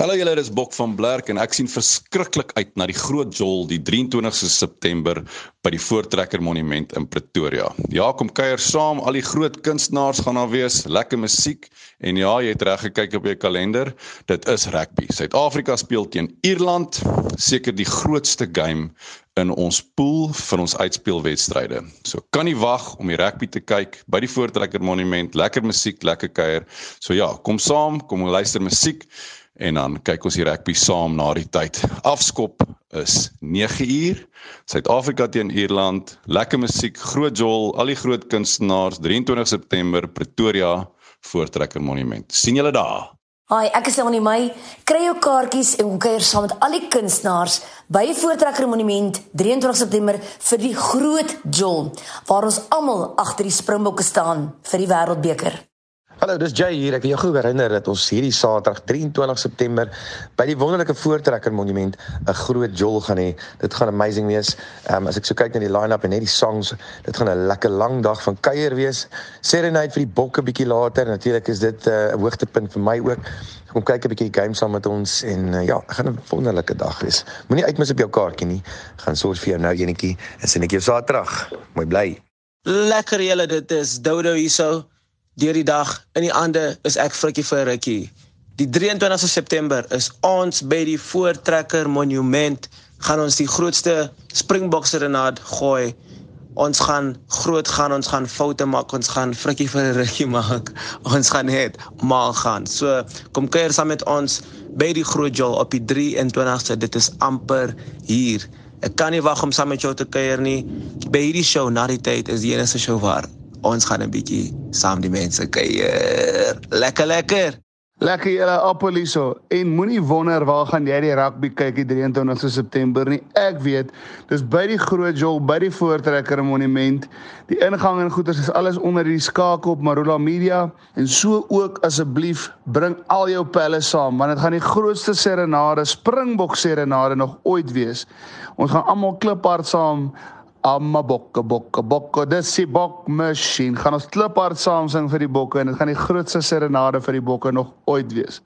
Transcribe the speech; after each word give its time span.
Hallo 0.00 0.14
julle, 0.16 0.32
dis 0.32 0.48
Bok 0.56 0.70
van 0.72 0.94
Blerk 0.96 1.26
en 1.28 1.36
ek 1.42 1.52
sien 1.52 1.66
verskriklik 1.68 2.54
uit 2.56 2.70
na 2.80 2.86
die 2.88 2.96
groot 2.96 3.34
jol 3.36 3.66
die 3.68 3.76
23ste 3.84 4.48
September 4.48 5.18
by 5.60 5.74
die 5.74 5.80
Voortrekker 5.84 6.40
Monument 6.40 6.94
in 6.96 7.04
Pretoria. 7.04 7.66
Ja, 7.92 8.06
kom 8.16 8.30
kuier 8.32 8.56
saam, 8.64 9.02
al 9.04 9.18
die 9.18 9.24
groot 9.26 9.58
kunstenaars 9.60 10.22
gaan 10.24 10.40
daar 10.40 10.48
wees, 10.54 10.86
lekker 10.88 11.20
musiek 11.20 11.68
en 12.00 12.16
ja, 12.16 12.32
jy 12.40 12.54
het 12.54 12.64
reg 12.64 12.86
gekyk 12.86 13.18
op 13.20 13.28
jou 13.28 13.36
kalender, 13.44 13.92
dit 14.32 14.48
is 14.48 14.64
rugby. 14.72 15.04
Suid-Afrika 15.12 15.76
speel 15.76 16.08
teen 16.08 16.32
Ierland, 16.48 17.02
seker 17.36 17.76
die 17.76 17.84
grootste 17.84 18.48
game 18.48 18.88
in 19.40 19.50
ons 19.54 19.80
pool 19.98 20.30
vir 20.36 20.62
ons 20.62 20.76
uitspelwedstryde. 20.78 21.82
So 22.08 22.22
kan 22.34 22.48
nie 22.48 22.56
wag 22.58 22.92
om 23.00 23.10
die 23.10 23.18
rugby 23.20 23.48
te 23.50 23.62
kyk 23.62 24.00
by 24.12 24.22
die 24.24 24.30
Voortrekker 24.30 24.82
Monument, 24.84 25.36
lekker 25.38 25.64
musiek, 25.66 26.02
lekker 26.06 26.32
kuier. 26.36 26.66
So 27.00 27.16
ja, 27.16 27.32
kom 27.46 27.60
saam, 27.62 28.00
kom 28.10 28.26
luister 28.28 28.62
musiek 28.62 29.06
en 29.60 29.76
dan 29.76 29.98
kyk 30.06 30.24
ons 30.24 30.38
die 30.38 30.46
rugby 30.48 30.74
saam 30.78 31.18
na 31.18 31.32
die 31.36 31.46
tyd. 31.52 31.82
Afskop 32.08 32.64
is 32.96 33.28
9 33.40 33.86
uur. 33.86 34.24
Suid-Afrika 34.70 35.28
teen 35.28 35.52
Ierland. 35.52 36.16
Lekker 36.30 36.62
musiek, 36.62 36.98
groot 37.12 37.36
jol, 37.38 37.70
al 37.80 37.92
die 37.92 37.98
groot 37.98 38.26
kunstenaars 38.32 39.02
23 39.04 39.48
September 39.52 40.08
Pretoria 40.08 40.74
Voortrekker 41.28 41.82
Monument. 41.84 42.32
sien 42.32 42.56
julle 42.56 42.72
daar. 42.72 43.19
Hi, 43.50 43.66
ek 43.74 43.88
is 43.90 43.96
Leonie 43.98 44.20
May. 44.22 44.44
Kry 44.86 45.00
jou 45.08 45.16
kaartjies 45.18 45.72
en 45.82 45.96
kuier 45.98 46.22
saam 46.22 46.44
met 46.44 46.52
al 46.62 46.76
die 46.76 46.86
kunstenaars 46.86 47.56
by 47.90 48.04
Voortrekker 48.14 48.68
Monument 48.70 49.18
23 49.34 49.80
September 49.80 50.20
vir 50.22 50.62
die 50.62 50.70
groot 50.78 51.34
jol 51.58 51.90
waar 52.28 52.46
ons 52.46 52.60
almal 52.70 53.08
agter 53.18 53.50
die 53.50 53.56
Springbokke 53.56 54.06
staan 54.06 54.52
vir 54.70 54.84
die 54.84 54.88
Wêreldbeker. 54.92 55.58
Hallo, 56.20 56.34
dis 56.36 56.52
Jay 56.52 56.74
hier. 56.76 56.92
Ek 56.92 57.06
wil 57.06 57.14
jou 57.14 57.18
gou 57.22 57.28
herinner 57.32 57.72
dat 57.72 57.86
ons 57.88 58.02
hierdie 58.12 58.32
Saterdag 58.36 58.82
23 58.84 59.38
September 59.40 59.88
by 60.36 60.44
die 60.50 60.56
wonderlike 60.60 60.92
Voortrekker 60.92 61.54
Monument 61.56 61.94
'n 62.28 62.34
groot 62.42 62.74
jol 62.76 63.00
gaan 63.06 63.16
hê. 63.16 63.30
Dit 63.62 63.72
gaan 63.72 63.88
amazing 63.88 64.28
wees. 64.28 64.50
Ehm 64.84 65.00
um, 65.00 65.08
as 65.08 65.16
ek 65.16 65.24
so 65.24 65.34
kyk 65.34 65.56
na 65.56 65.62
die 65.64 65.72
line-up 65.72 66.04
en 66.04 66.12
net 66.12 66.20
die 66.20 66.28
songs, 66.28 66.74
dit 67.06 67.16
gaan 67.16 67.30
'n 67.32 67.46
lekker 67.48 67.72
lang 67.72 68.02
dag 68.04 68.20
van 68.20 68.36
kuier 68.36 68.76
wees. 68.76 69.08
Serenade 69.40 69.96
vir 69.96 70.04
die 70.04 70.12
bokke 70.20 70.44
bietjie 70.44 70.68
later. 70.68 71.06
Natuurlik 71.06 71.48
is 71.48 71.58
dit 71.58 71.86
eh, 71.86 72.12
'n 72.12 72.18
uh, 72.18 72.20
hoogtepunt 72.20 72.72
vir 72.72 72.82
my 72.82 73.00
ook. 73.00 73.18
Kom 73.72 73.82
kyk 73.82 74.04
'n 74.04 74.08
bietjie 74.12 74.30
game 74.30 74.54
saam 74.54 74.72
met 74.72 74.86
ons 74.86 75.22
en 75.22 75.54
uh, 75.54 75.64
ja, 75.64 75.80
gaan 75.86 76.12
'n 76.12 76.20
wonderlike 76.28 76.76
dag 76.76 77.00
wees. 77.00 77.24
Moenie 77.48 77.64
uitmis 77.64 77.90
op 77.90 77.98
jou 77.98 78.10
kaartjie 78.10 78.46
nie. 78.46 78.62
Gaan 78.96 79.16
sorg 79.16 79.40
vir 79.40 79.56
jou 79.56 79.60
nou 79.60 79.72
enetjie. 79.72 80.18
En 80.42 80.48
sien 80.48 80.62
ek 80.62 80.70
jou 80.70 80.82
Saterdag. 80.82 81.48
Mooi 81.72 81.86
bly. 81.86 82.20
Lekker 82.68 83.20
julle 83.22 83.46
dit 83.46 83.70
is 83.72 83.98
Dodo 84.00 84.36
hierso 84.36 84.84
deur 85.38 85.54
die 85.54 85.64
dag 85.64 86.06
in 86.18 86.26
die 86.26 86.32
aande 86.34 86.78
is 86.88 86.98
ek 87.00 87.14
frikkie 87.14 87.44
vir 87.46 87.66
rukkie. 87.68 88.10
Die 88.60 88.68
23 88.68 89.30
September 89.30 89.86
is 89.94 90.10
ons 90.26 90.60
by 90.68 90.82
die 90.84 90.98
Voortrekker 91.00 91.88
Monument 91.88 92.68
gaan 93.06 93.22
ons 93.22 93.38
die 93.40 93.48
grootste 93.48 94.10
Springbok 94.36 94.88
serenade 94.88 95.40
gooi. 95.56 95.94
Ons 96.60 96.82
gaan 96.84 97.14
groot 97.32 97.68
gaan, 97.68 97.94
ons 97.94 98.10
gaan 98.10 98.26
foute 98.28 98.66
maak, 98.68 98.92
ons 98.92 99.08
gaan 99.08 99.32
frikkie 99.32 99.68
vir 99.70 99.94
rukkie 99.96 100.28
maak. 100.36 100.74
Ons 101.08 101.32
gaan 101.32 101.48
net 101.48 101.78
mal 102.02 102.34
gaan. 102.36 102.68
So 102.68 103.00
kom 103.32 103.48
kuier 103.48 103.72
saam 103.72 103.94
met 103.94 104.04
ons 104.10 104.42
by 104.76 104.90
die 104.98 105.06
groot 105.06 105.36
jol 105.38 105.56
op 105.62 105.72
die 105.72 105.80
23ste. 105.80 106.76
Dit 106.76 106.98
is 107.00 107.12
amper 107.24 107.72
hier. 108.04 108.44
Ek 108.84 108.98
kan 109.00 109.14
nie 109.16 109.24
wag 109.24 109.40
om 109.46 109.54
saam 109.56 109.72
met 109.72 109.80
jou 109.80 109.94
te 109.96 110.04
kuier 110.04 110.42
nie. 110.42 110.64
By 111.08 111.30
hierdie 111.30 111.46
show 111.46 111.70
na 111.72 111.88
die 111.88 112.00
tyd 112.02 112.28
is 112.28 112.44
die 112.44 112.56
enigste 112.58 112.82
show 112.82 113.00
waar 113.00 113.30
ons 113.62 113.84
gaan 113.84 114.02
'n 114.02 114.10
bietjie 114.10 114.54
saam 114.70 115.00
die 115.00 115.10
mense 115.10 115.46
kuier. 115.46 116.58
Lekker 116.70 117.06
lekker. 117.06 117.58
Lekker 118.00 118.30
julle 118.32 118.54
Appoliso 118.64 119.34
en 119.52 119.74
moenie 119.76 120.00
wonder 120.00 120.40
waar 120.48 120.64
gaan 120.70 120.86
jy 120.88 121.02
die 121.04 121.12
rugby 121.18 121.50
kyk 121.52 121.82
die 121.82 121.84
23 121.84 122.48
September 122.48 123.04
nie. 123.04 123.18
Ek 123.36 123.58
weet, 123.60 123.90
dis 124.30 124.40
by 124.40 124.62
die 124.70 124.78
Groot 124.80 125.18
Jol 125.20 125.36
by 125.44 125.58
die 125.60 125.68
Voortrekker 125.68 126.40
Monument. 126.40 127.04
Die 127.52 127.58
ingang 127.60 128.00
en 128.00 128.08
goeders 128.08 128.40
is 128.40 128.48
alles 128.56 128.80
onder 128.80 129.04
die 129.04 129.20
skakel 129.20 129.76
op 129.76 129.84
Marula 129.84 130.16
Media 130.16 130.62
en 130.96 131.12
so 131.12 131.42
ook 131.52 131.82
asseblief 131.84 132.48
bring 132.72 132.96
al 133.12 133.28
jou 133.28 133.44
pelle 133.44 133.82
saam 133.84 134.16
want 134.16 134.32
dit 134.32 134.40
gaan 134.46 134.56
die 134.56 134.64
grootste 134.64 135.12
serenade, 135.12 135.84
Springbok 135.84 136.56
serenade 136.56 137.20
nog 137.20 137.36
ooit 137.44 137.68
wees. 137.76 138.06
Ons 138.56 138.72
gaan 138.72 138.88
almal 138.88 139.18
kliphard 139.20 139.68
saam 139.68 140.08
Amma 140.62 141.00
bokke 141.02 141.40
bokke 141.40 141.82
bokke 141.82 142.26
dis 142.28 142.50
die 142.58 142.66
bok 142.68 143.06
masjien 143.08 143.78
gaan 143.80 143.96
ons 143.96 144.08
kliphard 144.12 144.60
saam 144.60 144.90
sing 144.92 145.06
vir 145.08 145.24
die 145.24 145.30
bokke 145.32 145.62
en 145.62 145.70
dit 145.70 145.78
gaan 145.78 145.88
die 145.88 145.96
grootste 145.96 146.42
serenade 146.44 147.00
vir 147.00 147.16
die 147.16 147.24
bokke 147.30 147.52
nog 147.56 147.70
ooit 147.88 148.12
wees 148.12 148.42